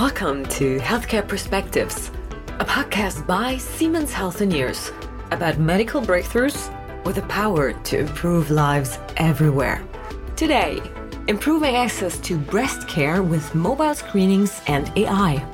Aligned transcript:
Welcome 0.00 0.46
to 0.46 0.78
Healthcare 0.78 1.28
Perspectives, 1.28 2.10
a 2.58 2.64
podcast 2.64 3.26
by 3.26 3.58
Siemens 3.58 4.10
Healthineers 4.10 4.90
about 5.30 5.58
medical 5.58 6.00
breakthroughs 6.00 6.72
with 7.04 7.16
the 7.16 7.22
power 7.28 7.74
to 7.74 7.98
improve 7.98 8.50
lives 8.50 8.98
everywhere. 9.18 9.86
Today, 10.36 10.80
improving 11.28 11.76
access 11.76 12.16
to 12.20 12.38
breast 12.38 12.88
care 12.88 13.22
with 13.22 13.54
mobile 13.54 13.94
screenings 13.94 14.62
and 14.68 14.90
AI. 14.96 15.44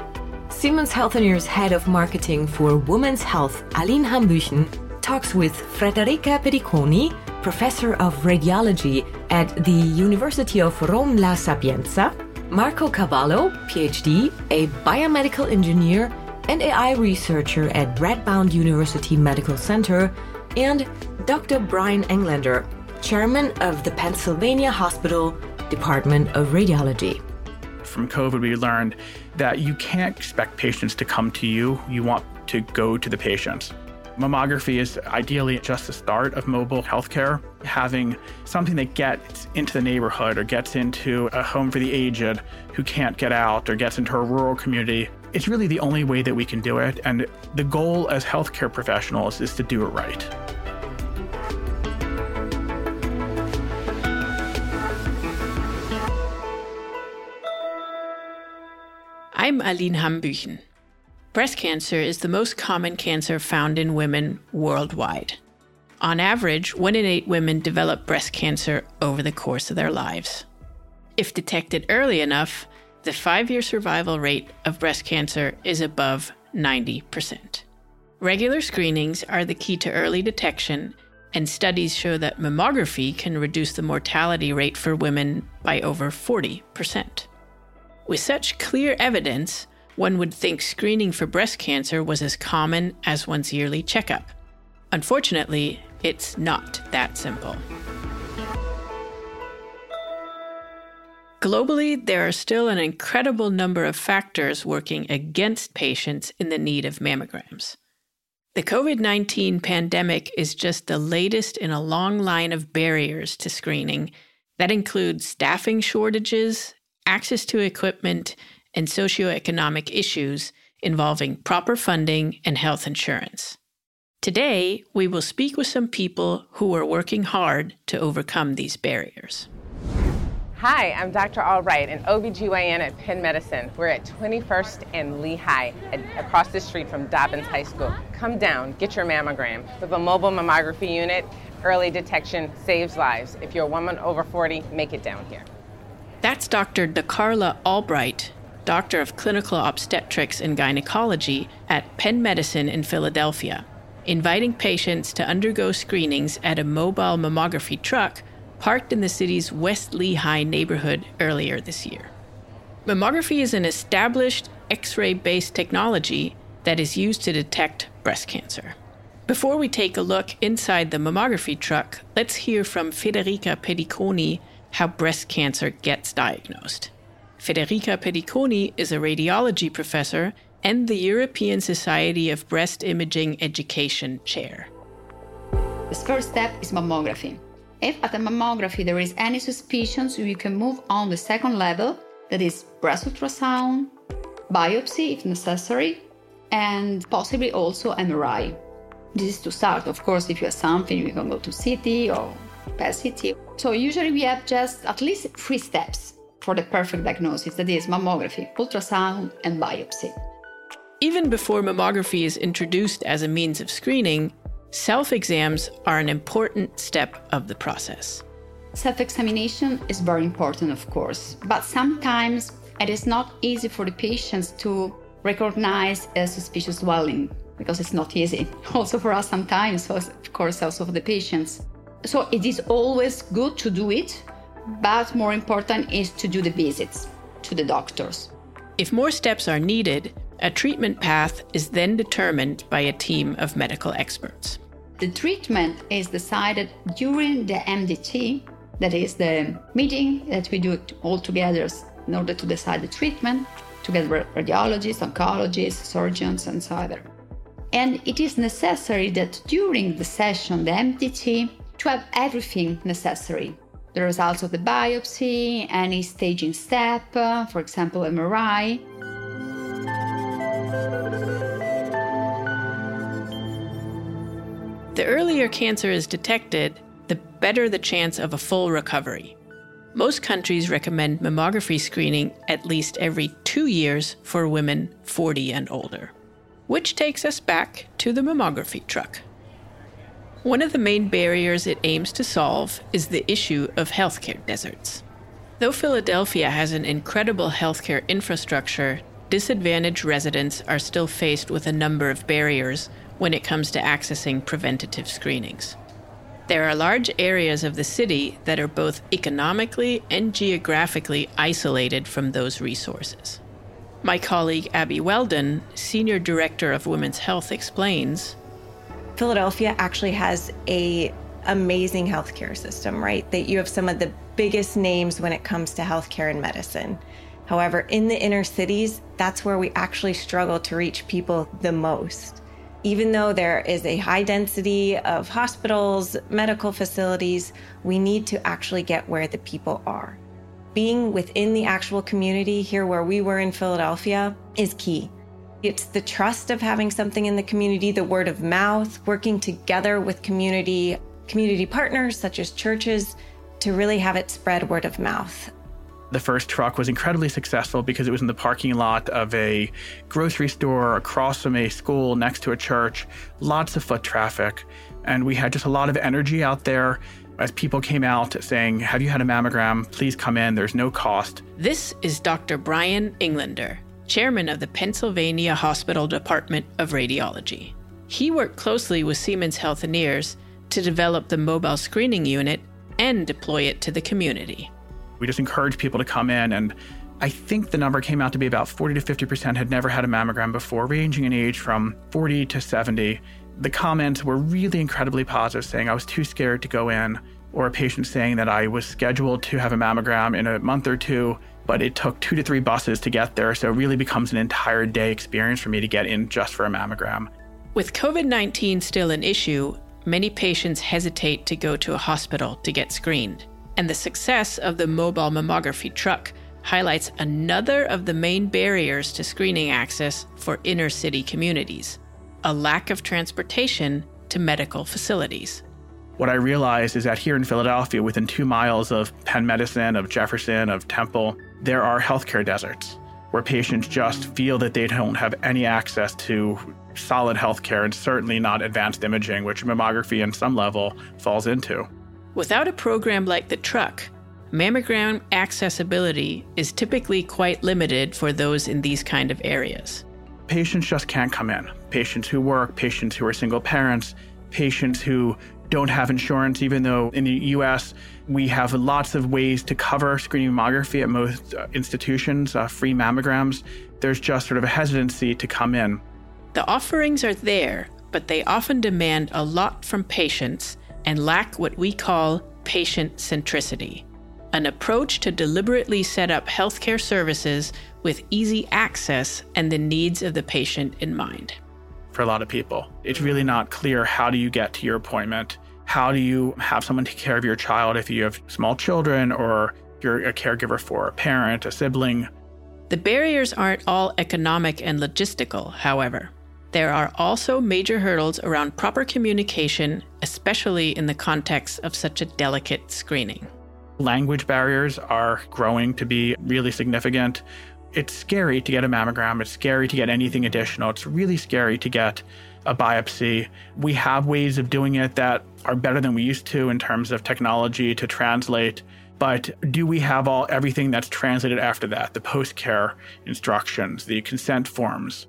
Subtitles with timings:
[0.48, 4.68] Siemens Healthineers head of marketing for women's health, Aline Hambüchen,
[5.02, 12.14] talks with Federica Pediconi, professor of radiology at the University of Rome La Sapienza,
[12.50, 16.12] Marco Caballo, PhD, a biomedical engineer
[16.48, 20.14] and AI researcher at Radboud University Medical Center,
[20.56, 20.88] and
[21.26, 21.58] Dr.
[21.58, 22.64] Brian Englander,
[23.02, 25.36] chairman of the Pennsylvania Hospital
[25.70, 27.20] Department of Radiology.
[27.82, 28.94] From COVID, we learned
[29.36, 31.80] that you can't expect patients to come to you.
[31.88, 33.72] You want to go to the patients.
[34.18, 37.42] Mammography is ideally just the start of mobile healthcare.
[37.64, 38.16] Having
[38.46, 42.40] something that gets into the neighborhood or gets into a home for the aged
[42.72, 46.22] who can't get out or gets into a rural community, it's really the only way
[46.22, 46.98] that we can do it.
[47.04, 47.26] And
[47.56, 50.26] the goal as healthcare professionals is to do it right.
[59.34, 60.60] I'm Aline Hambüchen.
[61.36, 65.34] Breast cancer is the most common cancer found in women worldwide.
[66.00, 70.46] On average, one in eight women develop breast cancer over the course of their lives.
[71.18, 72.66] If detected early enough,
[73.02, 77.64] the five year survival rate of breast cancer is above 90%.
[78.18, 80.94] Regular screenings are the key to early detection,
[81.34, 87.26] and studies show that mammography can reduce the mortality rate for women by over 40%.
[88.06, 89.66] With such clear evidence,
[89.96, 94.30] one would think screening for breast cancer was as common as one's yearly checkup.
[94.92, 97.56] Unfortunately, it's not that simple.
[101.40, 106.84] Globally, there are still an incredible number of factors working against patients in the need
[106.84, 107.76] of mammograms.
[108.54, 113.50] The COVID 19 pandemic is just the latest in a long line of barriers to
[113.50, 114.10] screening
[114.58, 118.34] that include staffing shortages, access to equipment,
[118.76, 123.56] and socioeconomic issues involving proper funding and health insurance.
[124.20, 129.48] Today, we will speak with some people who are working hard to overcome these barriers.
[130.58, 131.42] Hi, I'm Dr.
[131.42, 133.70] Albright, an OBGYN at Penn Medicine.
[133.76, 135.72] We're at 21st and Lehigh,
[136.18, 137.92] across the street from Dobbins High School.
[138.14, 139.64] Come down, get your mammogram.
[139.80, 141.24] With a mobile mammography unit,
[141.62, 143.36] early detection saves lives.
[143.42, 145.44] If you're a woman over 40, make it down here.
[146.22, 146.88] That's Dr.
[146.88, 148.32] DeCarla Albright,
[148.66, 153.64] Doctor of Clinical Obstetrics and Gynecology at Penn Medicine in Philadelphia,
[154.04, 158.22] inviting patients to undergo screenings at a mobile mammography truck
[158.58, 162.10] parked in the city's West Lehigh neighborhood earlier this year.
[162.86, 166.34] Mammography is an established X ray based technology
[166.64, 168.74] that is used to detect breast cancer.
[169.28, 174.40] Before we take a look inside the mammography truck, let's hear from Federica Pediconi
[174.72, 176.90] how breast cancer gets diagnosed.
[177.38, 180.32] Federica Pediconi is a radiology professor
[180.64, 184.68] and the European Society of Breast Imaging Education chair.
[185.52, 187.38] The first step is mammography.
[187.82, 191.58] If at the mammography there is any suspicion, so you can move on the second
[191.58, 191.98] level,
[192.30, 193.88] that is breast ultrasound,
[194.50, 196.00] biopsy if necessary,
[196.52, 198.56] and possibly also MRI.
[199.14, 199.86] This is to start.
[199.86, 202.34] Of course, if you have something, you can go to CT or
[202.78, 203.36] PET CT.
[203.60, 206.15] So usually we have just at least three steps
[206.46, 210.12] for the perfect diagnosis that is mammography, ultrasound, and biopsy.
[211.00, 214.32] Even before mammography is introduced as a means of screening,
[214.70, 218.22] self exams are an important step of the process.
[218.74, 223.96] Self examination is very important, of course, but sometimes it is not easy for the
[224.08, 224.94] patients to
[225.24, 227.28] recognize a suspicious swelling
[227.58, 228.46] because it's not easy.
[228.74, 231.62] Also for us sometimes, of course, also for the patients.
[232.04, 234.22] So it is always good to do it
[234.80, 237.08] but more important is to do the visits
[237.42, 238.30] to the doctors.
[238.78, 243.56] If more steps are needed, a treatment path is then determined by a team of
[243.56, 244.58] medical experts.
[244.98, 248.42] The treatment is decided during the MDT,
[248.80, 251.68] that is the meeting that we do all together
[252.06, 253.46] in order to decide the treatment,
[253.82, 256.98] together with radiologists, oncologists, surgeons, and so on.
[257.72, 263.56] And it is necessary that during the session, the MDT, to have everything necessary
[263.96, 268.78] the results of the biopsy, any staging step, for example, MRI.
[274.96, 276.78] The earlier cancer is detected,
[277.08, 279.34] the better the chance of a full recovery.
[279.94, 286.12] Most countries recommend mammography screening at least every two years for women 40 and older.
[286.66, 289.22] Which takes us back to the mammography truck.
[290.46, 295.02] One of the main barriers it aims to solve is the issue of healthcare deserts.
[295.58, 302.10] Though Philadelphia has an incredible healthcare infrastructure, disadvantaged residents are still faced with a number
[302.10, 305.76] of barriers when it comes to accessing preventative screenings.
[306.46, 312.30] There are large areas of the city that are both economically and geographically isolated from
[312.30, 313.40] those resources.
[314.04, 318.36] My colleague Abby Weldon, Senior Director of Women's Health, explains
[319.16, 321.12] Philadelphia actually has a
[321.46, 323.28] amazing healthcare system, right?
[323.30, 326.98] That you have some of the biggest names when it comes to healthcare and medicine.
[327.46, 332.42] However, in the inner cities, that's where we actually struggle to reach people the most.
[332.82, 337.52] Even though there is a high density of hospitals, medical facilities,
[337.84, 340.18] we need to actually get where the people are.
[340.74, 345.10] Being within the actual community here where we were in Philadelphia is key.
[345.62, 350.00] It's the trust of having something in the community, the word of mouth, working together
[350.00, 350.98] with community
[351.28, 353.16] community partners such as churches
[353.58, 355.50] to really have it spread word of mouth.
[356.12, 359.70] The first truck was incredibly successful because it was in the parking lot of a
[360.08, 363.06] grocery store across from a school next to a church,
[363.40, 364.64] lots of foot traffic.
[365.04, 367.00] And we had just a lot of energy out there
[367.38, 369.90] as people came out saying, Have you had a mammogram?
[369.90, 370.54] Please come in.
[370.54, 371.42] There's no cost.
[371.56, 372.56] This is Dr.
[372.56, 377.74] Brian Englander, chairman of the Pennsylvania Hospital Department of Radiology.
[378.08, 380.36] He worked closely with Siemens Healthineers
[380.70, 382.60] to develop the mobile screening unit
[382.98, 384.70] and deploy it to the community.
[385.18, 386.74] We just encourage people to come in and
[387.20, 390.04] I think the number came out to be about 40 to 50% had never had
[390.04, 393.20] a mammogram before, ranging in age from 40 to 70.
[393.58, 397.18] The comments were really incredibly positive, saying I was too scared to go in,
[397.54, 400.86] or a patient saying that I was scheduled to have a mammogram in a month
[400.86, 403.54] or two, but it took two to three buses to get there.
[403.54, 406.66] So it really becomes an entire day experience for me to get in just for
[406.66, 407.28] a mammogram.
[407.74, 412.72] With COVID 19 still an issue, many patients hesitate to go to a hospital to
[412.72, 413.46] get screened
[413.76, 416.32] and the success of the mobile mammography truck
[416.62, 421.98] highlights another of the main barriers to screening access for inner city communities
[422.44, 425.64] a lack of transportation to medical facilities.
[426.16, 430.08] What I realized is that here in Philadelphia, within two miles of Penn Medicine, of
[430.08, 432.98] Jefferson, of Temple, there are healthcare deserts
[433.32, 436.58] where patients just feel that they don't have any access to
[436.94, 441.86] solid healthcare and certainly not advanced imaging, which mammography, in some level, falls into.
[442.34, 444.02] Without a program like the truck,
[444.52, 450.06] mammogram accessibility is typically quite limited for those in these kind of areas.
[450.46, 451.68] Patients just can't come in.
[451.90, 454.14] Patients who work, patients who are single parents,
[454.50, 455.36] patients who
[455.70, 457.94] don't have insurance, even though in the US
[458.28, 462.94] we have lots of ways to cover screening mammography at most uh, institutions, uh, free
[462.94, 463.62] mammograms.
[464.00, 466.00] There's just sort of a hesitancy to come in.
[466.54, 471.76] The offerings are there, but they often demand a lot from patients and lack what
[471.78, 474.04] we call patient centricity,
[474.52, 477.72] an approach to deliberately set up healthcare services
[478.02, 481.54] with easy access and the needs of the patient in mind.
[482.16, 484.96] For a lot of people, it's really not clear how do you get to your
[484.96, 485.58] appointment?
[485.84, 489.30] How do you have someone take care of your child if you have small children
[489.30, 492.26] or you're a caregiver for a parent, a sibling?
[492.88, 496.30] The barriers aren't all economic and logistical, however.
[496.72, 502.24] There are also major hurdles around proper communication, especially in the context of such a
[502.24, 503.46] delicate screening.
[503.98, 507.42] Language barriers are growing to be really significant.
[507.96, 509.40] It's scary to get a mammogram.
[509.40, 510.90] It's scary to get anything additional.
[510.90, 512.22] It's really scary to get
[512.66, 513.48] a biopsy.
[513.76, 517.10] We have ways of doing it that are better than we used to in terms
[517.10, 518.82] of technology to translate.
[519.18, 522.12] But do we have all everything that's translated after that?
[522.12, 525.26] The post-care instructions, the consent forms,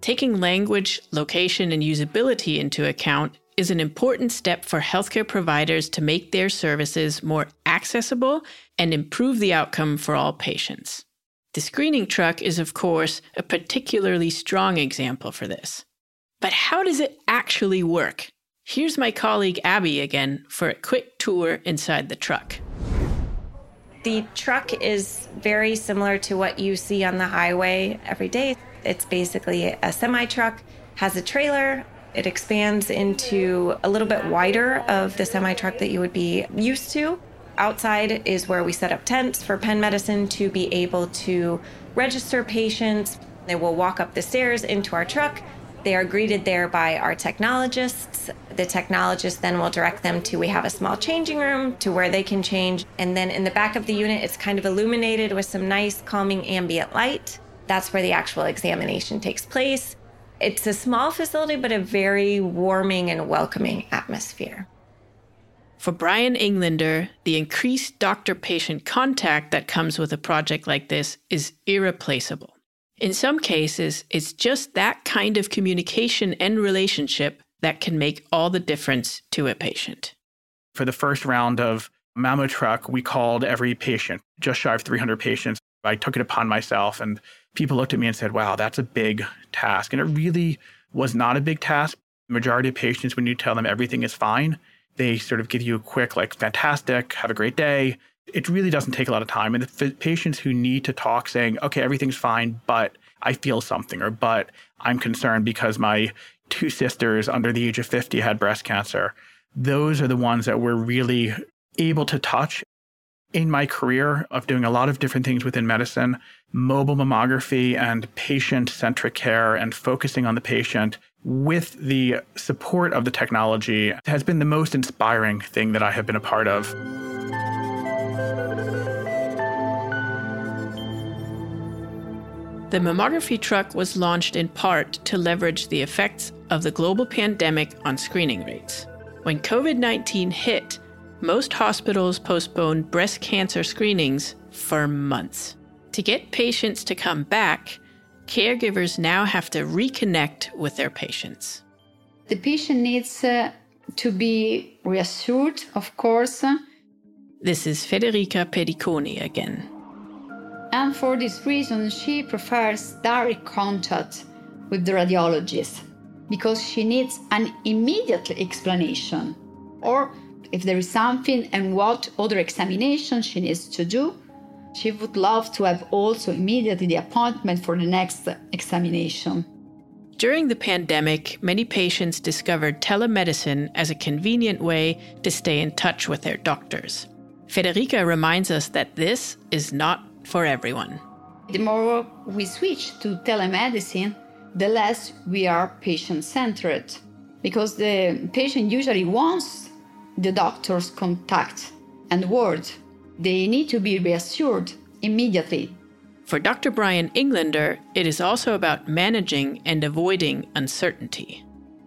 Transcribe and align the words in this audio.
Taking 0.00 0.40
language, 0.40 1.02
location, 1.12 1.72
and 1.72 1.82
usability 1.82 2.58
into 2.58 2.88
account 2.88 3.36
is 3.58 3.70
an 3.70 3.80
important 3.80 4.32
step 4.32 4.64
for 4.64 4.80
healthcare 4.80 5.28
providers 5.28 5.90
to 5.90 6.02
make 6.02 6.32
their 6.32 6.48
services 6.48 7.22
more 7.22 7.48
accessible 7.66 8.40
and 8.78 8.94
improve 8.94 9.38
the 9.40 9.52
outcome 9.52 9.98
for 9.98 10.14
all 10.14 10.32
patients. 10.32 11.04
The 11.54 11.60
screening 11.60 12.06
truck 12.06 12.42
is, 12.42 12.60
of 12.60 12.74
course, 12.74 13.20
a 13.36 13.42
particularly 13.42 14.30
strong 14.30 14.76
example 14.76 15.32
for 15.32 15.48
this. 15.48 15.84
But 16.40 16.52
how 16.52 16.84
does 16.84 17.00
it 17.00 17.18
actually 17.26 17.82
work? 17.82 18.28
Here's 18.64 18.96
my 18.96 19.10
colleague 19.10 19.58
Abby 19.64 19.98
again 19.98 20.44
for 20.48 20.68
a 20.68 20.74
quick 20.74 21.18
tour 21.18 21.54
inside 21.64 22.08
the 22.08 22.14
truck. 22.14 22.60
The 24.04 24.24
truck 24.36 24.72
is 24.80 25.26
very 25.38 25.74
similar 25.74 26.18
to 26.18 26.36
what 26.36 26.60
you 26.60 26.76
see 26.76 27.02
on 27.02 27.18
the 27.18 27.26
highway 27.26 27.98
every 28.06 28.28
day. 28.28 28.56
It's 28.84 29.04
basically 29.04 29.76
a 29.82 29.92
semi 29.92 30.26
truck, 30.26 30.62
has 30.94 31.16
a 31.16 31.22
trailer. 31.22 31.84
It 32.14 32.28
expands 32.28 32.90
into 32.90 33.76
a 33.82 33.90
little 33.90 34.06
bit 34.06 34.24
wider 34.26 34.84
of 34.88 35.16
the 35.16 35.26
semi 35.26 35.54
truck 35.54 35.78
that 35.78 35.90
you 35.90 35.98
would 35.98 36.12
be 36.12 36.46
used 36.54 36.92
to. 36.92 37.20
Outside 37.60 38.26
is 38.26 38.48
where 38.48 38.64
we 38.64 38.72
set 38.72 38.90
up 38.90 39.04
tents 39.04 39.42
for 39.42 39.58
Penn 39.58 39.82
Medicine 39.82 40.26
to 40.28 40.48
be 40.48 40.72
able 40.72 41.08
to 41.08 41.60
register 41.94 42.42
patients. 42.42 43.18
They 43.46 43.54
will 43.54 43.74
walk 43.74 44.00
up 44.00 44.14
the 44.14 44.22
stairs 44.22 44.64
into 44.64 44.96
our 44.96 45.04
truck, 45.04 45.42
They 45.82 45.94
are 45.94 46.04
greeted 46.04 46.44
there 46.44 46.68
by 46.68 46.98
our 46.98 47.14
technologists. 47.14 48.28
The 48.54 48.66
technologist 48.66 49.40
then 49.40 49.58
will 49.58 49.70
direct 49.70 50.02
them 50.02 50.22
to 50.24 50.38
we 50.38 50.48
have 50.48 50.66
a 50.66 50.70
small 50.70 50.96
changing 50.96 51.38
room 51.38 51.76
to 51.78 51.90
where 51.90 52.10
they 52.10 52.22
can 52.22 52.42
change. 52.42 52.84
And 52.98 53.16
then 53.16 53.30
in 53.30 53.44
the 53.44 53.50
back 53.50 53.76
of 53.76 53.86
the 53.86 53.94
unit, 53.94 54.22
it's 54.22 54.36
kind 54.36 54.58
of 54.58 54.66
illuminated 54.66 55.32
with 55.32 55.46
some 55.46 55.68
nice 55.68 56.02
calming 56.02 56.46
ambient 56.46 56.94
light. 56.94 57.38
That's 57.66 57.92
where 57.92 58.02
the 58.02 58.12
actual 58.12 58.42
examination 58.42 59.20
takes 59.20 59.46
place. 59.46 59.96
It's 60.38 60.66
a 60.66 60.72
small 60.72 61.10
facility, 61.10 61.56
but 61.56 61.72
a 61.72 61.78
very 61.78 62.40
warming 62.40 63.10
and 63.10 63.28
welcoming 63.28 63.86
atmosphere. 63.90 64.66
For 65.80 65.92
Brian 65.92 66.36
Englander, 66.36 67.08
the 67.24 67.38
increased 67.38 67.98
doctor 67.98 68.34
patient 68.34 68.84
contact 68.84 69.50
that 69.52 69.66
comes 69.66 69.98
with 69.98 70.12
a 70.12 70.18
project 70.18 70.66
like 70.66 70.90
this 70.90 71.16
is 71.30 71.54
irreplaceable. 71.64 72.54
In 72.98 73.14
some 73.14 73.38
cases, 73.38 74.04
it's 74.10 74.34
just 74.34 74.74
that 74.74 75.06
kind 75.06 75.38
of 75.38 75.48
communication 75.48 76.34
and 76.34 76.58
relationship 76.58 77.40
that 77.62 77.80
can 77.80 77.98
make 77.98 78.26
all 78.30 78.50
the 78.50 78.60
difference 78.60 79.22
to 79.30 79.46
a 79.46 79.54
patient. 79.54 80.14
For 80.74 80.84
the 80.84 80.92
first 80.92 81.24
round 81.24 81.60
of 81.60 81.90
Mammo 82.14 82.46
Truck, 82.46 82.90
we 82.90 83.00
called 83.00 83.42
every 83.42 83.74
patient, 83.74 84.20
just 84.38 84.60
shy 84.60 84.74
of 84.74 84.82
300 84.82 85.18
patients. 85.18 85.60
I 85.82 85.96
took 85.96 86.14
it 86.14 86.20
upon 86.20 86.46
myself, 86.46 87.00
and 87.00 87.18
people 87.54 87.78
looked 87.78 87.94
at 87.94 88.00
me 88.00 88.06
and 88.06 88.14
said, 88.14 88.32
Wow, 88.32 88.54
that's 88.54 88.78
a 88.78 88.82
big 88.82 89.24
task. 89.50 89.94
And 89.94 90.00
it 90.02 90.04
really 90.04 90.58
was 90.92 91.14
not 91.14 91.38
a 91.38 91.40
big 91.40 91.60
task. 91.60 91.96
The 92.28 92.34
majority 92.34 92.68
of 92.68 92.74
patients, 92.74 93.16
when 93.16 93.26
you 93.26 93.34
tell 93.34 93.54
them 93.54 93.64
everything 93.64 94.02
is 94.02 94.12
fine, 94.12 94.58
they 95.00 95.16
sort 95.16 95.40
of 95.40 95.48
give 95.48 95.62
you 95.62 95.74
a 95.74 95.78
quick, 95.78 96.14
like, 96.14 96.34
fantastic, 96.34 97.14
have 97.14 97.30
a 97.30 97.34
great 97.34 97.56
day. 97.56 97.96
It 98.34 98.50
really 98.50 98.68
doesn't 98.68 98.92
take 98.92 99.08
a 99.08 99.10
lot 99.10 99.22
of 99.22 99.28
time. 99.28 99.54
And 99.54 99.64
the 99.64 99.90
patients 99.92 100.38
who 100.38 100.52
need 100.52 100.84
to 100.84 100.92
talk 100.92 101.26
saying, 101.26 101.56
okay, 101.62 101.80
everything's 101.80 102.16
fine, 102.16 102.60
but 102.66 102.98
I 103.22 103.32
feel 103.32 103.62
something, 103.62 104.02
or 104.02 104.10
but 104.10 104.50
I'm 104.78 104.98
concerned 104.98 105.46
because 105.46 105.78
my 105.78 106.12
two 106.50 106.68
sisters 106.68 107.30
under 107.30 107.50
the 107.50 107.66
age 107.66 107.78
of 107.78 107.86
50 107.86 108.20
had 108.20 108.38
breast 108.38 108.64
cancer, 108.64 109.14
those 109.56 110.02
are 110.02 110.08
the 110.08 110.18
ones 110.18 110.44
that 110.44 110.60
we're 110.60 110.74
really 110.74 111.32
able 111.78 112.04
to 112.04 112.18
touch. 112.18 112.62
In 113.32 113.50
my 113.50 113.64
career 113.64 114.26
of 114.30 114.46
doing 114.46 114.64
a 114.64 114.70
lot 114.70 114.90
of 114.90 114.98
different 114.98 115.24
things 115.24 115.46
within 115.46 115.66
medicine, 115.66 116.18
mobile 116.52 116.96
mammography 116.96 117.74
and 117.74 118.14
patient 118.16 118.68
centric 118.68 119.14
care 119.14 119.54
and 119.54 119.74
focusing 119.74 120.26
on 120.26 120.34
the 120.34 120.40
patient 120.42 120.98
with 121.24 121.74
the 121.74 122.16
support 122.36 122.92
of 122.92 123.04
the 123.04 123.10
technology 123.10 123.92
has 124.06 124.22
been 124.22 124.38
the 124.38 124.44
most 124.44 124.74
inspiring 124.74 125.40
thing 125.40 125.72
that 125.72 125.82
I 125.82 125.90
have 125.90 126.06
been 126.06 126.16
a 126.16 126.20
part 126.20 126.48
of. 126.48 126.70
The 132.70 132.78
mammography 132.78 133.40
truck 133.40 133.74
was 133.74 133.96
launched 133.96 134.36
in 134.36 134.48
part 134.48 134.92
to 135.04 135.18
leverage 135.18 135.68
the 135.68 135.82
effects 135.82 136.32
of 136.50 136.62
the 136.62 136.70
global 136.70 137.04
pandemic 137.04 137.74
on 137.84 137.98
screening 137.98 138.44
rates. 138.44 138.86
When 139.24 139.40
COVID 139.40 139.76
19 139.76 140.30
hit, 140.30 140.78
most 141.20 141.52
hospitals 141.52 142.18
postponed 142.18 142.90
breast 142.90 143.20
cancer 143.20 143.64
screenings 143.64 144.36
for 144.52 144.86
months. 144.86 145.56
To 145.92 146.02
get 146.02 146.30
patients 146.30 146.84
to 146.84 146.94
come 146.94 147.24
back, 147.24 147.78
caregivers 148.30 148.98
now 148.98 149.24
have 149.24 149.50
to 149.50 149.64
reconnect 149.64 150.54
with 150.54 150.76
their 150.76 150.90
patients. 150.90 151.62
The 152.28 152.36
patient 152.36 152.80
needs 152.80 153.24
uh, 153.24 153.50
to 153.96 154.12
be 154.12 154.78
reassured, 154.84 155.64
of 155.74 155.96
course. 155.96 156.44
This 157.42 157.66
is 157.66 157.84
Federica 157.84 158.44
Pediconi 158.46 159.20
again. 159.20 159.68
And 160.72 160.94
for 160.94 161.16
this 161.16 161.44
reason, 161.44 161.90
she 161.90 162.22
prefers 162.22 162.92
direct 163.02 163.44
contact 163.44 164.24
with 164.70 164.84
the 164.84 164.92
radiologist 164.92 165.80
because 166.28 166.62
she 166.62 166.84
needs 166.84 167.18
an 167.32 167.52
immediate 167.64 168.30
explanation. 168.30 169.34
Or 169.82 170.12
if 170.52 170.62
there 170.62 170.78
is 170.78 170.88
something 170.88 171.48
and 171.52 171.74
what 171.74 172.08
other 172.18 172.38
examination 172.38 173.22
she 173.22 173.40
needs 173.40 173.68
to 173.70 173.84
do, 173.84 174.14
she 174.72 174.92
would 174.92 175.16
love 175.16 175.52
to 175.52 175.64
have 175.64 175.86
also 175.90 176.32
immediately 176.32 176.86
the 176.86 176.96
appointment 176.96 177.64
for 177.64 177.76
the 177.76 177.86
next 177.86 178.28
examination. 178.52 179.44
During 180.16 180.48
the 180.48 180.56
pandemic, 180.56 181.42
many 181.42 181.64
patients 181.64 182.20
discovered 182.20 182.82
telemedicine 182.82 183.70
as 183.74 183.90
a 183.90 183.94
convenient 183.94 184.60
way 184.60 185.00
to 185.22 185.30
stay 185.30 185.60
in 185.60 185.72
touch 185.72 186.08
with 186.08 186.22
their 186.22 186.36
doctors. 186.36 187.06
Federica 187.46 188.06
reminds 188.06 188.50
us 188.50 188.68
that 188.68 188.94
this 188.96 189.36
is 189.50 189.72
not 189.72 190.04
for 190.24 190.44
everyone. 190.44 191.00
The 191.50 191.58
more 191.58 192.06
we 192.26 192.44
switch 192.44 192.98
to 193.00 193.16
telemedicine, 193.24 194.14
the 194.54 194.68
less 194.68 195.12
we 195.26 195.46
are 195.46 195.76
patient 195.80 196.24
centered 196.24 196.94
because 197.42 197.76
the 197.76 198.28
patient 198.32 198.70
usually 198.70 199.04
wants 199.04 199.70
the 200.18 200.32
doctor's 200.32 200.90
contact 200.90 201.72
and 202.10 202.28
word 202.28 202.68
they 203.20 203.46
need 203.46 203.68
to 203.68 203.78
be 203.78 203.98
reassured 203.98 204.72
immediately. 205.02 205.74
For 206.24 206.38
Dr. 206.38 206.70
Brian 206.70 207.10
Englander, 207.14 207.78
it 207.94 208.06
is 208.06 208.20
also 208.20 208.54
about 208.54 208.88
managing 208.88 209.60
and 209.66 209.84
avoiding 209.84 210.46
uncertainty. 210.54 211.44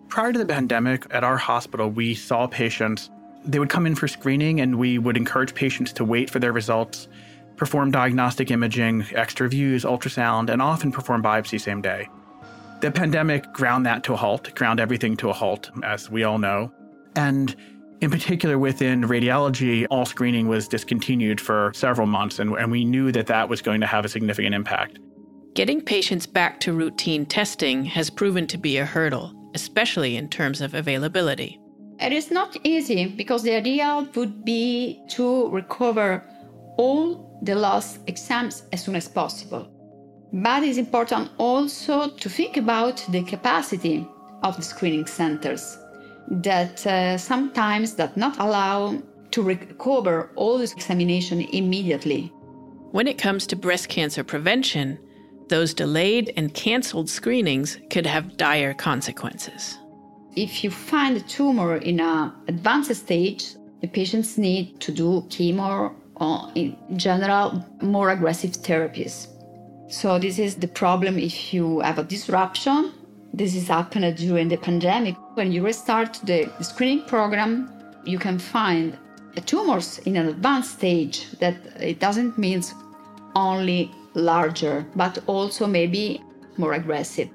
Prior 0.09 0.31
to 0.31 0.37
the 0.37 0.45
pandemic, 0.45 1.07
at 1.11 1.23
our 1.23 1.37
hospital, 1.37 1.89
we 1.89 2.13
saw 2.13 2.45
patients. 2.45 3.09
They 3.45 3.57
would 3.57 3.69
come 3.69 3.87
in 3.87 3.95
for 3.95 4.07
screening, 4.07 4.61
and 4.61 4.77
we 4.77 4.99
would 4.99 5.17
encourage 5.17 5.55
patients 5.55 5.91
to 5.93 6.05
wait 6.05 6.29
for 6.29 6.39
their 6.39 6.51
results, 6.51 7.07
perform 7.55 7.89
diagnostic 7.89 8.51
imaging, 8.51 9.05
extra 9.15 9.49
views, 9.49 9.85
ultrasound, 9.85 10.49
and 10.49 10.61
often 10.61 10.91
perform 10.91 11.23
biopsy 11.23 11.59
same 11.59 11.81
day. 11.81 12.07
The 12.81 12.91
pandemic 12.91 13.51
ground 13.53 13.85
that 13.85 14.03
to 14.03 14.13
a 14.13 14.17
halt, 14.17 14.53
ground 14.55 14.79
everything 14.79 15.17
to 15.17 15.29
a 15.29 15.33
halt, 15.33 15.71
as 15.83 16.11
we 16.11 16.25
all 16.25 16.37
know. 16.37 16.71
And 17.15 17.55
in 18.01 18.12
particular, 18.12 18.57
within 18.57 19.03
radiology, 19.03 19.85
all 19.89 20.05
screening 20.05 20.47
was 20.47 20.67
discontinued 20.67 21.39
for 21.39 21.71
several 21.73 22.07
months, 22.07 22.39
and, 22.39 22.55
and 22.57 22.71
we 22.71 22.83
knew 22.83 23.12
that 23.12 23.27
that 23.27 23.47
was 23.47 23.62
going 23.62 23.81
to 23.81 23.88
have 23.88 24.05
a 24.05 24.09
significant 24.09 24.53
impact. 24.53 25.00
Getting 25.53 25.81
patients 25.81 26.25
back 26.25 26.59
to 26.62 26.73
routine 26.73 27.25
testing 27.25 27.85
has 27.85 28.09
proven 28.09 28.47
to 28.47 28.57
be 28.57 28.77
a 28.77 28.85
hurdle, 28.85 29.33
especially 29.53 30.17
in 30.17 30.27
terms 30.27 30.62
of 30.62 30.73
availability. 30.73 31.59
It 32.00 32.12
is 32.12 32.31
not 32.31 32.57
easy 32.63 33.05
because 33.05 33.43
the 33.43 33.55
ideal 33.55 34.07
would 34.15 34.43
be 34.43 35.01
to 35.09 35.50
recover 35.50 36.23
all 36.77 37.39
the 37.43 37.55
lost 37.55 38.00
exams 38.07 38.63
as 38.71 38.83
soon 38.83 38.95
as 38.95 39.07
possible. 39.07 39.69
But 40.33 40.63
it's 40.63 40.79
important 40.79 41.29
also 41.38 42.09
to 42.09 42.29
think 42.29 42.57
about 42.57 43.05
the 43.09 43.23
capacity 43.23 44.07
of 44.41 44.55
the 44.55 44.63
screening 44.63 45.05
centers 45.05 45.77
that 46.30 46.86
uh, 46.86 47.18
sometimes 47.18 47.94
does 47.94 48.15
not 48.15 48.39
allow 48.39 49.01
to 49.32 49.42
recover 49.42 50.32
all 50.36 50.58
this 50.58 50.74
examination 50.74 51.42
immediately. 51.42 52.32
When 52.92 53.08
it 53.08 53.18
comes 53.18 53.48
to 53.48 53.56
breast 53.56 53.89
cancer 53.89 54.24
prevention, 54.24 55.00
those 55.50 55.74
delayed 55.74 56.32
and 56.38 56.53
canceled 56.53 57.10
screenings 57.10 57.80
could 57.89 58.06
have 58.06 58.38
dire 58.38 58.74
consequences. 58.74 59.77
If 60.36 60.63
you 60.63 60.72
find 60.72 61.18
a 61.18 61.22
tumor 61.22 61.77
in 61.77 62.00
an 62.00 62.34
advanced 62.48 62.96
stage, 62.96 63.56
the 63.82 63.88
patients 63.88 64.38
need 64.38 64.80
to 64.80 64.92
do 64.92 65.22
chemo 65.30 65.94
or, 66.15 66.51
in 66.56 66.77
general, 66.96 67.65
more 67.82 68.12
aggressive 68.12 68.51
therapies. 68.51 69.27
So, 69.89 70.18
this 70.18 70.39
is 70.39 70.56
the 70.56 70.68
problem 70.68 71.20
if 71.20 71.53
you 71.53 71.82
have 71.82 72.00
a 72.00 72.03
disruption 72.03 72.94
this 73.33 73.55
is 73.55 73.67
happened 73.67 74.15
during 74.17 74.47
the 74.47 74.57
pandemic. 74.57 75.15
When 75.33 75.51
you 75.51 75.65
restart 75.65 76.19
the 76.23 76.51
screening 76.61 77.05
program, 77.05 77.69
you 78.05 78.19
can 78.19 78.37
find 78.37 78.97
tumors 79.45 79.97
in 79.99 80.15
an 80.17 80.27
advanced 80.27 80.73
stage 80.77 81.31
that 81.39 81.55
it 81.79 81.99
doesn't 81.99 82.37
mean 82.37 82.61
only 83.35 83.91
larger, 84.13 84.85
but 84.95 85.17
also 85.25 85.65
maybe 85.65 86.21
more 86.57 86.73
aggressive. 86.73 87.29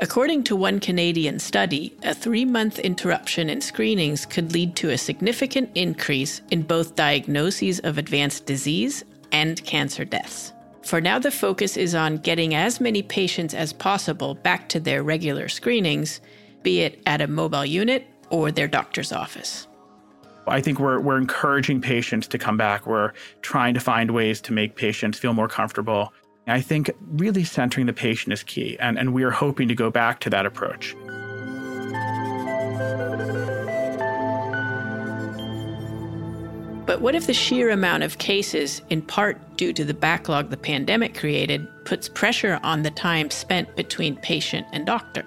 According 0.00 0.42
to 0.44 0.56
one 0.56 0.80
Canadian 0.80 1.38
study, 1.38 1.96
a 2.02 2.12
three 2.12 2.44
month 2.44 2.80
interruption 2.80 3.48
in 3.48 3.60
screenings 3.60 4.26
could 4.26 4.52
lead 4.52 4.74
to 4.76 4.90
a 4.90 4.98
significant 4.98 5.70
increase 5.76 6.42
in 6.50 6.62
both 6.62 6.96
diagnoses 6.96 7.78
of 7.80 7.96
advanced 7.96 8.44
disease 8.44 9.04
and 9.30 9.64
cancer 9.64 10.04
deaths. 10.04 10.53
For 10.84 11.00
now, 11.00 11.18
the 11.18 11.30
focus 11.30 11.76
is 11.76 11.94
on 11.94 12.18
getting 12.18 12.54
as 12.54 12.80
many 12.80 13.02
patients 13.02 13.54
as 13.54 13.72
possible 13.72 14.34
back 14.34 14.68
to 14.68 14.80
their 14.80 15.02
regular 15.02 15.48
screenings, 15.48 16.20
be 16.62 16.80
it 16.80 17.00
at 17.06 17.22
a 17.22 17.26
mobile 17.26 17.64
unit 17.64 18.06
or 18.28 18.50
their 18.50 18.68
doctor's 18.68 19.10
office. 19.10 19.66
I 20.46 20.60
think 20.60 20.78
we're, 20.78 21.00
we're 21.00 21.16
encouraging 21.16 21.80
patients 21.80 22.26
to 22.28 22.38
come 22.38 22.58
back. 22.58 22.86
We're 22.86 23.12
trying 23.40 23.72
to 23.74 23.80
find 23.80 24.10
ways 24.10 24.42
to 24.42 24.52
make 24.52 24.76
patients 24.76 25.18
feel 25.18 25.32
more 25.32 25.48
comfortable. 25.48 26.12
I 26.46 26.60
think 26.60 26.90
really 27.12 27.44
centering 27.44 27.86
the 27.86 27.94
patient 27.94 28.34
is 28.34 28.42
key, 28.42 28.76
and, 28.78 28.98
and 28.98 29.14
we 29.14 29.22
are 29.22 29.30
hoping 29.30 29.68
to 29.68 29.74
go 29.74 29.90
back 29.90 30.20
to 30.20 30.30
that 30.30 30.44
approach. 30.44 30.94
But 36.94 37.00
what 37.00 37.16
if 37.16 37.26
the 37.26 37.34
sheer 37.34 37.70
amount 37.70 38.04
of 38.04 38.18
cases, 38.18 38.80
in 38.88 39.02
part 39.02 39.56
due 39.56 39.72
to 39.72 39.84
the 39.84 39.92
backlog 39.92 40.50
the 40.50 40.56
pandemic 40.56 41.12
created, 41.12 41.66
puts 41.84 42.08
pressure 42.08 42.60
on 42.62 42.84
the 42.84 42.92
time 42.92 43.30
spent 43.30 43.74
between 43.74 44.14
patient 44.14 44.64
and 44.72 44.86
doctor? 44.86 45.24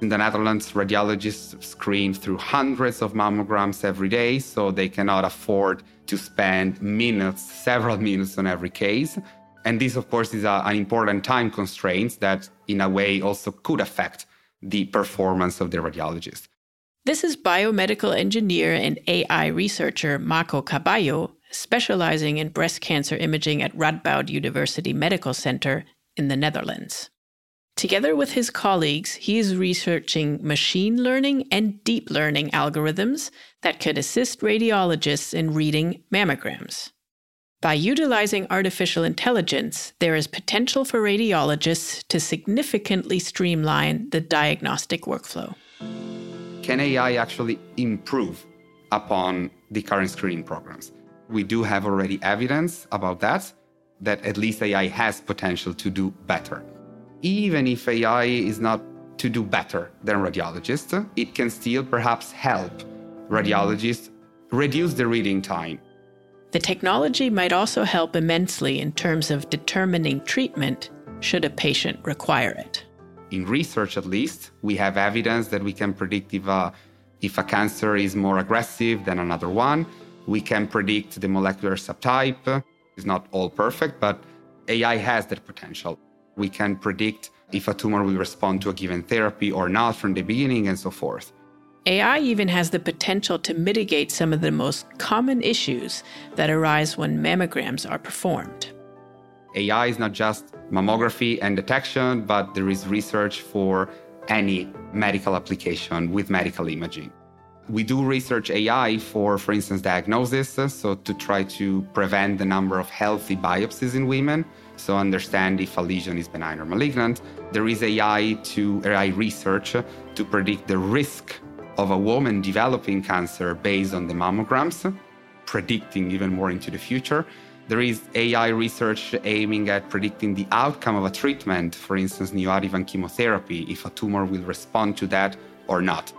In 0.00 0.08
the 0.08 0.16
Netherlands, 0.16 0.72
radiologists 0.72 1.62
screen 1.62 2.14
through 2.14 2.38
hundreds 2.38 3.02
of 3.02 3.12
mammograms 3.12 3.84
every 3.84 4.08
day, 4.08 4.38
so 4.38 4.70
they 4.70 4.88
cannot 4.88 5.26
afford 5.26 5.82
to 6.06 6.16
spend 6.16 6.80
minutes, 6.80 7.42
several 7.42 7.98
minutes 7.98 8.38
on 8.38 8.46
every 8.46 8.70
case. 8.70 9.18
And 9.66 9.78
this, 9.78 9.96
of 9.96 10.08
course, 10.08 10.32
is 10.32 10.44
a, 10.44 10.62
an 10.64 10.76
important 10.76 11.24
time 11.24 11.50
constraint 11.50 12.20
that, 12.20 12.48
in 12.68 12.80
a 12.80 12.88
way, 12.88 13.20
also 13.20 13.50
could 13.50 13.82
affect 13.82 14.24
the 14.62 14.86
performance 14.86 15.60
of 15.60 15.70
the 15.70 15.76
radiologist. 15.76 16.48
This 17.06 17.22
is 17.22 17.36
biomedical 17.36 18.18
engineer 18.18 18.72
and 18.72 18.98
AI 19.06 19.46
researcher 19.46 20.18
Marco 20.18 20.60
Caballo, 20.60 21.36
specializing 21.52 22.38
in 22.38 22.48
breast 22.48 22.80
cancer 22.80 23.16
imaging 23.16 23.62
at 23.62 23.72
Radboud 23.76 24.28
University 24.28 24.92
Medical 24.92 25.32
Center 25.32 25.84
in 26.16 26.26
the 26.26 26.36
Netherlands. 26.36 27.10
Together 27.76 28.16
with 28.16 28.32
his 28.32 28.50
colleagues, 28.50 29.14
he 29.14 29.38
is 29.38 29.54
researching 29.54 30.44
machine 30.44 31.00
learning 31.00 31.46
and 31.52 31.84
deep 31.84 32.10
learning 32.10 32.50
algorithms 32.50 33.30
that 33.62 33.78
could 33.78 33.98
assist 33.98 34.40
radiologists 34.40 35.32
in 35.32 35.54
reading 35.54 36.02
mammograms. 36.12 36.90
By 37.62 37.74
utilizing 37.74 38.48
artificial 38.50 39.04
intelligence, 39.04 39.92
there 40.00 40.16
is 40.16 40.26
potential 40.26 40.84
for 40.84 41.00
radiologists 41.00 42.04
to 42.08 42.18
significantly 42.18 43.20
streamline 43.20 44.10
the 44.10 44.20
diagnostic 44.20 45.02
workflow. 45.02 45.54
Can 46.66 46.80
AI 46.80 47.14
actually 47.14 47.60
improve 47.76 48.44
upon 48.90 49.50
the 49.70 49.82
current 49.82 50.10
screening 50.10 50.42
programs? 50.42 50.90
We 51.28 51.44
do 51.44 51.62
have 51.62 51.86
already 51.86 52.18
evidence 52.22 52.88
about 52.90 53.20
that, 53.20 53.52
that 54.00 54.24
at 54.24 54.36
least 54.36 54.60
AI 54.62 54.88
has 54.88 55.20
potential 55.20 55.72
to 55.74 55.90
do 55.90 56.10
better. 56.26 56.64
Even 57.22 57.68
if 57.68 57.86
AI 57.86 58.24
is 58.24 58.58
not 58.58 58.82
to 59.18 59.28
do 59.28 59.44
better 59.44 59.92
than 60.02 60.16
radiologists, 60.16 61.08
it 61.14 61.36
can 61.36 61.50
still 61.50 61.84
perhaps 61.84 62.32
help 62.32 62.72
radiologists 63.28 64.10
reduce 64.50 64.94
the 64.94 65.06
reading 65.06 65.40
time 65.40 65.78
the 66.56 66.60
technology 66.60 67.28
might 67.28 67.52
also 67.52 67.84
help 67.84 68.16
immensely 68.16 68.80
in 68.80 68.90
terms 68.92 69.30
of 69.30 69.50
determining 69.50 70.22
treatment 70.22 70.88
should 71.20 71.44
a 71.44 71.50
patient 71.50 71.98
require 72.02 72.52
it. 72.52 72.85
In 73.36 73.44
research, 73.44 73.98
at 73.98 74.06
least, 74.06 74.52
we 74.62 74.76
have 74.76 74.96
evidence 74.96 75.48
that 75.48 75.62
we 75.62 75.74
can 75.74 75.92
predict 75.92 76.32
if 76.32 76.46
a, 76.46 76.72
if 77.20 77.36
a 77.36 77.42
cancer 77.42 77.94
is 77.94 78.16
more 78.16 78.38
aggressive 78.38 79.04
than 79.04 79.18
another 79.18 79.50
one. 79.50 79.84
We 80.26 80.40
can 80.40 80.66
predict 80.66 81.20
the 81.20 81.28
molecular 81.28 81.76
subtype. 81.76 82.46
It's 82.96 83.04
not 83.04 83.26
all 83.32 83.50
perfect, 83.50 84.00
but 84.00 84.24
AI 84.68 84.96
has 84.96 85.26
that 85.26 85.44
potential. 85.44 85.98
We 86.36 86.48
can 86.48 86.76
predict 86.76 87.28
if 87.52 87.68
a 87.68 87.74
tumor 87.74 88.02
will 88.04 88.16
respond 88.16 88.62
to 88.62 88.70
a 88.70 88.72
given 88.72 89.02
therapy 89.02 89.52
or 89.52 89.68
not 89.68 89.96
from 89.96 90.14
the 90.14 90.22
beginning, 90.22 90.68
and 90.68 90.78
so 90.78 90.90
forth. 90.90 91.30
AI 91.84 92.18
even 92.20 92.48
has 92.48 92.70
the 92.70 92.80
potential 92.80 93.38
to 93.40 93.52
mitigate 93.52 94.10
some 94.10 94.32
of 94.32 94.40
the 94.40 94.50
most 94.50 94.86
common 94.96 95.42
issues 95.42 96.02
that 96.36 96.48
arise 96.48 96.96
when 96.96 97.18
mammograms 97.18 97.88
are 97.88 97.98
performed. 97.98 98.72
AI 99.54 99.88
is 99.88 99.98
not 99.98 100.12
just 100.12 100.55
mammography 100.70 101.38
and 101.42 101.56
detection, 101.56 102.22
but 102.22 102.54
there 102.54 102.68
is 102.68 102.86
research 102.86 103.40
for 103.40 103.88
any 104.28 104.72
medical 104.92 105.36
application 105.36 106.12
with 106.12 106.30
medical 106.30 106.68
imaging. 106.68 107.12
We 107.68 107.82
do 107.82 108.04
research 108.04 108.50
AI 108.50 108.98
for, 108.98 109.38
for 109.38 109.52
instance, 109.52 109.80
diagnosis, 109.82 110.48
so 110.72 110.94
to 110.94 111.14
try 111.14 111.42
to 111.44 111.82
prevent 111.94 112.38
the 112.38 112.44
number 112.44 112.78
of 112.78 112.88
healthy 112.88 113.36
biopsies 113.36 113.96
in 113.96 114.06
women, 114.06 114.44
so 114.76 114.96
understand 114.96 115.60
if 115.60 115.76
a 115.76 115.80
lesion 115.80 116.16
is 116.16 116.28
benign 116.28 116.60
or 116.60 116.64
malignant. 116.64 117.22
There 117.52 117.66
is 117.66 117.82
AI 117.82 118.38
to 118.54 118.82
AI 118.84 119.06
research 119.08 119.72
to 119.72 120.24
predict 120.24 120.68
the 120.68 120.78
risk 120.78 121.34
of 121.76 121.90
a 121.90 121.98
woman 121.98 122.40
developing 122.40 123.02
cancer 123.02 123.54
based 123.54 123.94
on 123.94 124.06
the 124.06 124.14
mammograms, 124.14 124.96
predicting 125.44 126.10
even 126.12 126.32
more 126.32 126.50
into 126.50 126.70
the 126.70 126.78
future. 126.78 127.26
There 127.68 127.80
is 127.80 128.02
AI 128.14 128.48
research 128.48 129.14
aiming 129.24 129.68
at 129.70 129.88
predicting 129.88 130.34
the 130.34 130.46
outcome 130.52 130.94
of 130.94 131.04
a 131.04 131.10
treatment, 131.10 131.74
for 131.74 131.96
instance, 131.96 132.30
neoadjuvant 132.30 132.86
chemotherapy, 132.86 133.62
if 133.68 133.84
a 133.84 133.90
tumor 133.90 134.24
will 134.24 134.42
respond 134.42 134.96
to 134.98 135.06
that 135.08 135.36
or 135.66 135.82
not. 135.82 136.12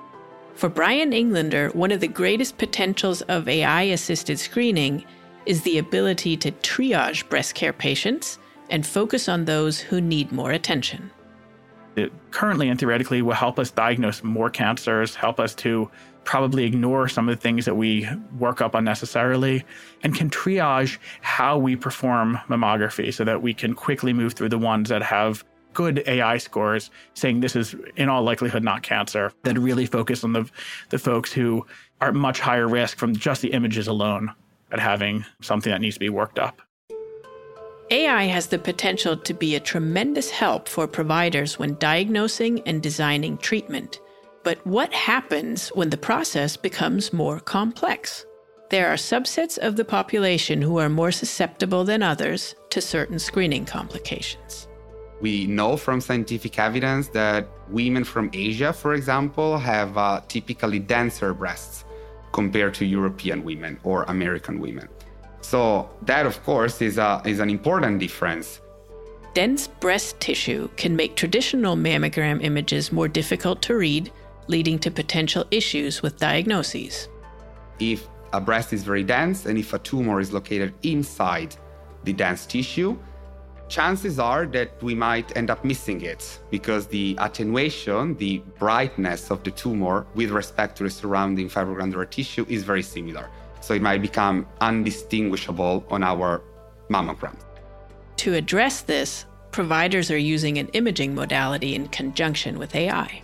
For 0.55 0.67
Brian 0.67 1.13
Englander, 1.13 1.69
one 1.69 1.91
of 1.91 2.01
the 2.01 2.07
greatest 2.07 2.57
potentials 2.57 3.21
of 3.23 3.47
AI 3.47 3.83
assisted 3.83 4.39
screening 4.39 5.05
is 5.45 5.61
the 5.61 5.77
ability 5.77 6.35
to 6.37 6.51
triage 6.51 7.29
breast 7.29 7.55
care 7.55 7.71
patients 7.71 8.39
and 8.69 8.85
focus 8.85 9.29
on 9.29 9.45
those 9.45 9.79
who 9.79 10.01
need 10.01 10.31
more 10.33 10.51
attention 10.51 11.11
it 11.97 12.11
currently 12.31 12.69
and 12.69 12.79
theoretically 12.79 13.21
will 13.21 13.33
help 13.33 13.59
us 13.59 13.71
diagnose 13.71 14.23
more 14.23 14.49
cancers, 14.49 15.15
help 15.15 15.39
us 15.39 15.55
to 15.55 15.89
probably 16.23 16.65
ignore 16.65 17.07
some 17.07 17.29
of 17.29 17.35
the 17.35 17.41
things 17.41 17.63
that 17.65 17.75
we 17.75 18.07
work 18.37 18.61
up 18.61 18.75
unnecessarily, 18.75 19.63
and 20.03 20.13
can 20.13 20.29
triage 20.29 20.97
how 21.21 21.57
we 21.57 21.75
perform 21.75 22.37
mammography 22.49 23.13
so 23.13 23.23
that 23.23 23.41
we 23.41 23.53
can 23.53 23.73
quickly 23.73 24.11
move 24.11 24.33
through 24.33 24.49
the 24.49 24.57
ones 24.57 24.89
that 24.89 25.01
have 25.01 25.43
good 25.73 26.03
AI 26.07 26.37
scores 26.37 26.89
saying 27.13 27.39
this 27.39 27.55
is 27.55 27.75
in 27.95 28.09
all 28.09 28.23
likelihood 28.23 28.63
not 28.63 28.83
cancer, 28.83 29.31
that 29.43 29.57
really 29.57 29.85
focus 29.85 30.23
on 30.23 30.33
the, 30.33 30.49
the 30.89 30.97
folks 30.97 31.31
who 31.31 31.65
are 32.01 32.09
at 32.09 32.15
much 32.15 32.39
higher 32.39 32.67
risk 32.67 32.97
from 32.97 33.15
just 33.15 33.41
the 33.41 33.53
images 33.53 33.87
alone 33.87 34.33
at 34.71 34.79
having 34.79 35.23
something 35.41 35.71
that 35.71 35.79
needs 35.79 35.95
to 35.95 35.99
be 35.99 36.09
worked 36.09 36.39
up. 36.39 36.61
AI 37.89 38.23
has 38.23 38.47
the 38.47 38.59
potential 38.59 39.15
to 39.15 39.33
be 39.33 39.55
a 39.55 39.61
tremendous 39.61 40.29
help 40.29 40.67
for 40.67 40.87
providers 40.87 41.57
when 41.57 41.75
diagnosing 41.75 42.59
and 42.65 42.83
designing 42.83 43.37
treatment. 43.37 44.01
But 44.43 44.65
what 44.67 44.91
happens 44.93 45.69
when 45.69 45.89
the 45.89 45.97
process 45.97 46.57
becomes 46.57 47.13
more 47.13 47.39
complex? 47.39 48.25
There 48.69 48.89
are 48.89 48.97
subsets 48.97 49.57
of 49.57 49.77
the 49.77 49.85
population 49.85 50.61
who 50.61 50.77
are 50.79 50.89
more 50.89 51.13
susceptible 51.13 51.85
than 51.85 52.03
others 52.03 52.55
to 52.71 52.81
certain 52.81 53.19
screening 53.19 53.63
complications. 53.63 54.67
We 55.21 55.47
know 55.47 55.77
from 55.77 56.01
scientific 56.01 56.59
evidence 56.59 57.07
that 57.09 57.47
women 57.69 58.03
from 58.03 58.29
Asia, 58.33 58.73
for 58.73 58.95
example, 58.95 59.57
have 59.57 59.97
uh, 59.97 60.21
typically 60.27 60.79
denser 60.79 61.33
breasts 61.33 61.85
compared 62.33 62.73
to 62.75 62.85
European 62.85 63.45
women 63.45 63.79
or 63.83 64.03
American 64.03 64.59
women. 64.59 64.89
So 65.47 65.89
that, 66.01 66.25
of 66.25 66.43
course, 66.43 66.81
is, 66.81 66.97
a, 66.97 67.21
is 67.23 67.39
an 67.39 67.49
important 67.49 67.99
difference. 67.99 68.59
Dense 69.33 69.67
breast 69.67 70.19
tissue 70.19 70.67
can 70.75 70.93
make 70.93 71.15
traditional 71.15 71.77
mammogram 71.77 72.43
images 72.43 72.91
more 72.91 73.07
difficult 73.07 73.61
to 73.61 73.75
read, 73.75 74.11
leading 74.47 74.77
to 74.79 74.91
potential 74.91 75.45
issues 75.49 76.01
with 76.01 76.17
diagnoses. 76.17 77.07
If 77.79 78.09
a 78.33 78.41
breast 78.41 78.73
is 78.73 78.83
very 78.83 79.03
dense 79.03 79.45
and 79.45 79.57
if 79.57 79.71
a 79.71 79.79
tumor 79.79 80.19
is 80.19 80.33
located 80.33 80.73
inside 80.83 81.55
the 82.03 82.11
dense 82.11 82.45
tissue, 82.45 82.97
chances 83.69 84.19
are 84.19 84.45
that 84.47 84.83
we 84.83 84.95
might 84.95 85.37
end 85.37 85.49
up 85.49 85.63
missing 85.63 86.01
it 86.01 86.41
because 86.49 86.87
the 86.87 87.15
attenuation, 87.21 88.17
the 88.17 88.39
brightness 88.59 89.31
of 89.31 89.45
the 89.45 89.51
tumor 89.51 90.07
with 90.13 90.31
respect 90.31 90.77
to 90.79 90.83
the 90.83 90.89
surrounding 90.89 91.47
fibroglandular 91.47 92.09
tissue 92.09 92.45
is 92.49 92.65
very 92.65 92.83
similar 92.83 93.29
so 93.67 93.73
it 93.73 93.81
might 93.81 94.01
become 94.01 94.47
undistinguishable 94.61 95.85
on 95.89 96.01
our 96.01 96.41
mammograms. 96.89 97.43
To 98.23 98.33
address 98.33 98.81
this, 98.81 99.25
providers 99.51 100.09
are 100.09 100.17
using 100.17 100.57
an 100.57 100.69
imaging 100.69 101.13
modality 101.13 101.75
in 101.75 101.89
conjunction 101.89 102.59
with 102.59 102.73
AI. 102.73 103.21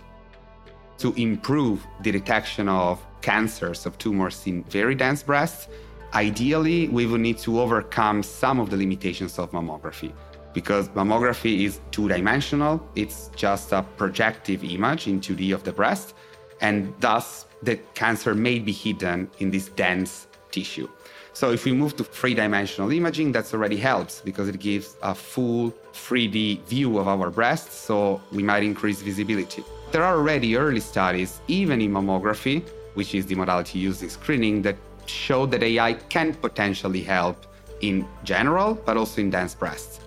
To 0.98 1.14
improve 1.14 1.86
the 2.02 2.12
detection 2.12 2.68
of 2.68 3.02
cancers 3.22 3.86
of 3.86 3.96
tumors 3.96 4.46
in 4.46 4.64
very 4.64 4.94
dense 4.94 5.22
breasts, 5.22 5.68
ideally 6.12 6.88
we 6.88 7.06
would 7.06 7.22
need 7.22 7.38
to 7.38 7.58
overcome 7.58 8.22
some 8.22 8.60
of 8.60 8.68
the 8.68 8.76
limitations 8.76 9.38
of 9.38 9.50
mammography 9.52 10.12
because 10.52 10.88
mammography 10.90 11.64
is 11.64 11.80
two 11.90 12.06
dimensional, 12.06 12.86
it's 12.94 13.30
just 13.34 13.72
a 13.72 13.82
projective 13.96 14.62
image 14.62 15.08
in 15.08 15.20
2D 15.20 15.52
of 15.52 15.64
the 15.64 15.72
breast, 15.72 16.14
and 16.60 16.94
thus 17.00 17.46
the 17.62 17.76
cancer 17.94 18.34
may 18.34 18.58
be 18.58 18.70
hidden 18.70 19.28
in 19.38 19.50
this 19.50 19.70
dense 19.70 20.28
tissue. 20.56 20.88
So 21.32 21.44
if 21.50 21.64
we 21.64 21.72
move 21.72 21.92
to 21.96 22.04
three-dimensional 22.04 22.90
imaging, 22.92 23.32
that 23.32 23.52
already 23.52 23.76
helps 23.90 24.14
because 24.28 24.46
it 24.48 24.58
gives 24.60 24.96
a 25.02 25.14
full 25.14 25.72
3D 25.92 26.62
view 26.72 26.90
of 27.00 27.06
our 27.08 27.28
breasts, 27.38 27.74
so 27.88 28.20
we 28.36 28.42
might 28.50 28.62
increase 28.62 28.98
visibility. 29.02 29.62
There 29.90 30.04
are 30.08 30.16
already 30.20 30.56
early 30.56 30.80
studies, 30.92 31.40
even 31.48 31.80
in 31.80 31.90
mammography, 31.92 32.58
which 32.98 33.10
is 33.18 33.26
the 33.26 33.34
modality 33.34 33.78
used 33.88 34.02
in 34.04 34.10
screening, 34.10 34.62
that 34.62 34.76
show 35.06 35.44
that 35.46 35.62
AI 35.62 35.94
can 36.14 36.28
potentially 36.46 37.02
help 37.02 37.36
in 37.80 38.06
general, 38.22 38.74
but 38.86 38.96
also 38.96 39.20
in 39.20 39.30
dense 39.30 39.54
breasts. 39.54 40.00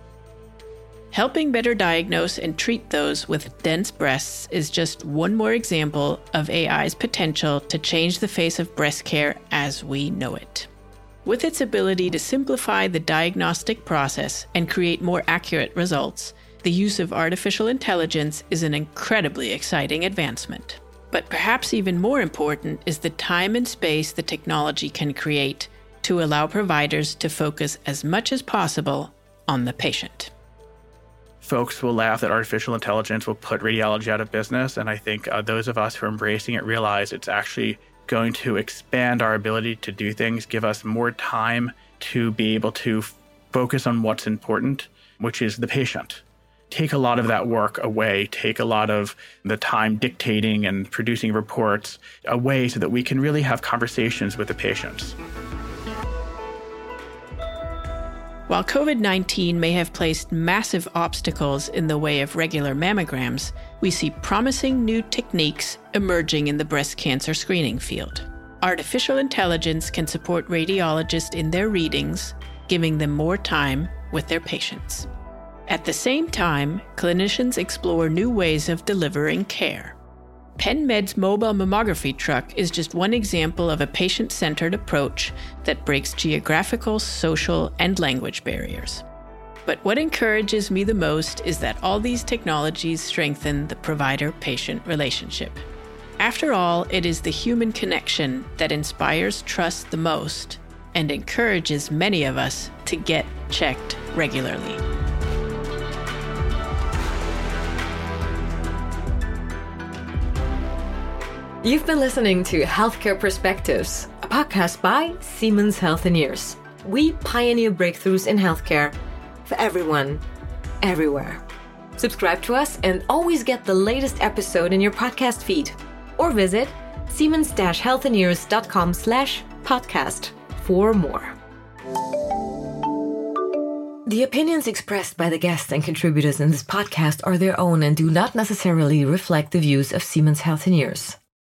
Helping 1.11 1.51
better 1.51 1.73
diagnose 1.73 2.37
and 2.37 2.57
treat 2.57 2.89
those 2.89 3.27
with 3.27 3.61
dense 3.63 3.89
breasts 3.89 4.47
is 4.51 4.69
just 4.69 5.03
one 5.05 5.35
more 5.35 5.53
example 5.53 6.19
of 6.33 6.49
AI's 6.49 6.93
potential 6.93 7.59
to 7.61 7.79
change 7.79 8.19
the 8.19 8.27
face 8.27 8.59
of 8.59 8.75
breast 8.75 9.03
care 9.03 9.35
as 9.51 9.83
we 9.83 10.09
know 10.11 10.35
it. 10.35 10.67
With 11.25 11.43
its 11.43 11.59
ability 11.59 12.09
to 12.11 12.19
simplify 12.19 12.87
the 12.87 12.99
diagnostic 12.99 13.83
process 13.83 14.45
and 14.53 14.69
create 14.69 15.01
more 15.01 15.23
accurate 15.27 15.75
results, 15.75 16.33
the 16.63 16.71
use 16.71 16.99
of 16.99 17.13
artificial 17.13 17.67
intelligence 17.67 18.43
is 18.51 18.63
an 18.63 18.73
incredibly 18.73 19.51
exciting 19.51 20.05
advancement. 20.05 20.79
But 21.11 21.29
perhaps 21.29 21.73
even 21.73 21.99
more 21.99 22.21
important 22.21 22.81
is 22.85 22.99
the 22.99 23.09
time 23.11 23.55
and 23.55 23.67
space 23.67 24.11
the 24.11 24.21
technology 24.21 24.89
can 24.89 25.13
create 25.13 25.67
to 26.03 26.21
allow 26.21 26.47
providers 26.47 27.15
to 27.15 27.29
focus 27.29 27.77
as 27.85 28.03
much 28.03 28.31
as 28.31 28.41
possible 28.41 29.13
on 29.47 29.65
the 29.65 29.73
patient. 29.73 30.29
Folks 31.47 31.81
will 31.81 31.93
laugh 31.93 32.19
that 32.19 32.29
artificial 32.29 32.75
intelligence 32.75 33.25
will 33.25 33.35
put 33.35 33.61
radiology 33.61 34.09
out 34.09 34.19
of 34.19 34.29
business. 34.33 34.75
And 34.75 34.89
I 34.89 34.97
think 34.97 35.29
uh, 35.29 35.41
those 35.41 35.69
of 35.69 35.77
us 35.77 35.95
who 35.95 36.05
are 36.05 36.09
embracing 36.09 36.55
it 36.55 36.65
realize 36.65 37.13
it's 37.13 37.29
actually 37.29 37.77
going 38.07 38.33
to 38.33 38.57
expand 38.57 39.21
our 39.21 39.33
ability 39.33 39.77
to 39.77 39.93
do 39.93 40.11
things, 40.11 40.45
give 40.45 40.65
us 40.65 40.83
more 40.83 41.11
time 41.11 41.71
to 41.99 42.31
be 42.31 42.53
able 42.55 42.73
to 42.73 43.01
focus 43.53 43.87
on 43.87 44.01
what's 44.03 44.27
important, 44.27 44.89
which 45.19 45.41
is 45.41 45.55
the 45.55 45.67
patient 45.67 46.21
take 46.69 46.91
a 46.91 46.97
lot 46.97 47.17
of 47.17 47.27
that 47.27 47.47
work 47.47 47.81
away, 47.81 48.27
take 48.27 48.59
a 48.59 48.65
lot 48.65 48.89
of 48.89 49.15
the 49.45 49.57
time 49.57 49.95
dictating 49.95 50.65
and 50.65 50.91
producing 50.91 51.31
reports 51.31 51.97
away 52.25 52.67
so 52.67 52.79
that 52.79 52.89
we 52.89 53.01
can 53.01 53.19
really 53.21 53.41
have 53.41 53.61
conversations 53.61 54.37
with 54.37 54.49
the 54.49 54.53
patients. 54.53 55.15
While 58.47 58.63
COVID 58.63 58.99
19 58.99 59.59
may 59.59 59.73
have 59.73 59.91
placed 59.91 60.31
massive 60.31 60.87
obstacles 60.95 61.67
in 61.67 61.87
the 61.87 61.97
way 61.97 62.21
of 62.21 62.37
regular 62.37 62.73
mammograms, 62.73 63.51
we 63.81 63.91
see 63.91 64.11
promising 64.21 64.85
new 64.85 65.01
techniques 65.01 65.77
emerging 65.93 66.47
in 66.47 66.55
the 66.55 66.63
breast 66.63 66.95
cancer 66.95 67.33
screening 67.33 67.77
field. 67.77 68.25
Artificial 68.63 69.17
intelligence 69.17 69.89
can 69.89 70.07
support 70.07 70.47
radiologists 70.47 71.35
in 71.35 71.51
their 71.51 71.67
readings, 71.67 72.35
giving 72.69 72.97
them 72.97 73.11
more 73.11 73.35
time 73.35 73.89
with 74.13 74.27
their 74.29 74.39
patients. 74.39 75.09
At 75.67 75.83
the 75.83 75.91
same 75.91 76.29
time, 76.29 76.81
clinicians 76.95 77.57
explore 77.57 78.07
new 78.07 78.29
ways 78.29 78.69
of 78.69 78.85
delivering 78.85 79.43
care. 79.45 79.96
PenMed's 80.57 81.15
mobile 81.15 81.53
mammography 81.53 82.15
truck 82.17 82.57
is 82.57 82.71
just 82.71 82.95
one 82.95 83.13
example 83.13 83.69
of 83.69 83.79
a 83.79 83.87
patient 83.87 84.31
centered 84.31 84.73
approach 84.73 85.31
that 85.65 85.85
breaks 85.85 86.13
geographical, 86.13 86.97
social, 86.97 87.71
and 87.77 87.99
language 87.99 88.43
barriers. 88.43 89.03
But 89.67 89.83
what 89.85 89.99
encourages 89.99 90.71
me 90.71 90.83
the 90.83 90.95
most 90.95 91.41
is 91.45 91.59
that 91.59 91.77
all 91.83 91.99
these 91.99 92.23
technologies 92.23 93.01
strengthen 93.01 93.67
the 93.67 93.75
provider 93.75 94.31
patient 94.31 94.81
relationship. 94.87 95.51
After 96.19 96.53
all, 96.53 96.87
it 96.89 97.05
is 97.05 97.21
the 97.21 97.29
human 97.29 97.71
connection 97.71 98.43
that 98.57 98.71
inspires 98.71 99.43
trust 99.43 99.91
the 99.91 99.97
most 99.97 100.57
and 100.95 101.11
encourages 101.11 101.91
many 101.91 102.23
of 102.23 102.37
us 102.37 102.71
to 102.85 102.95
get 102.95 103.25
checked 103.51 103.95
regularly. 104.15 104.96
You've 111.63 111.87
been 111.87 111.99
listening 111.99 112.43
to 112.45 112.61
Healthcare 112.61 113.19
Perspectives, 113.19 114.07
a 114.21 114.27
podcast 114.27 114.79
by 114.79 115.15
Siemens 115.21 115.79
Healthineers. 115.79 116.55
We 116.85 117.13
pioneer 117.13 117.71
breakthroughs 117.71 118.27
in 118.27 118.37
healthcare 118.37 118.95
for 119.43 119.55
everyone, 119.55 120.19
everywhere. 120.83 121.43
Subscribe 121.97 122.43
to 122.43 122.53
us 122.53 122.77
and 122.83 123.03
always 123.09 123.43
get 123.43 123.65
the 123.65 123.73
latest 123.73 124.21
episode 124.21 124.71
in 124.71 124.79
your 124.79 124.91
podcast 124.91 125.41
feed. 125.41 125.71
Or 126.19 126.31
visit 126.31 126.69
siemens-healthineers.com 127.09 128.93
slash 128.93 129.43
podcast 129.63 130.29
for 130.61 130.93
more. 130.93 131.33
The 134.05 134.23
opinions 134.23 134.67
expressed 134.67 135.17
by 135.17 135.29
the 135.29 135.39
guests 135.39 135.71
and 135.71 135.83
contributors 135.83 136.39
in 136.39 136.51
this 136.51 136.63
podcast 136.63 137.21
are 137.25 137.39
their 137.39 137.59
own 137.59 137.81
and 137.81 137.97
do 137.97 138.11
not 138.11 138.35
necessarily 138.35 139.03
reflect 139.05 139.51
the 139.51 139.59
views 139.59 139.91
of 139.91 140.03
Siemens 140.03 140.41
Healthineers. 140.41 141.17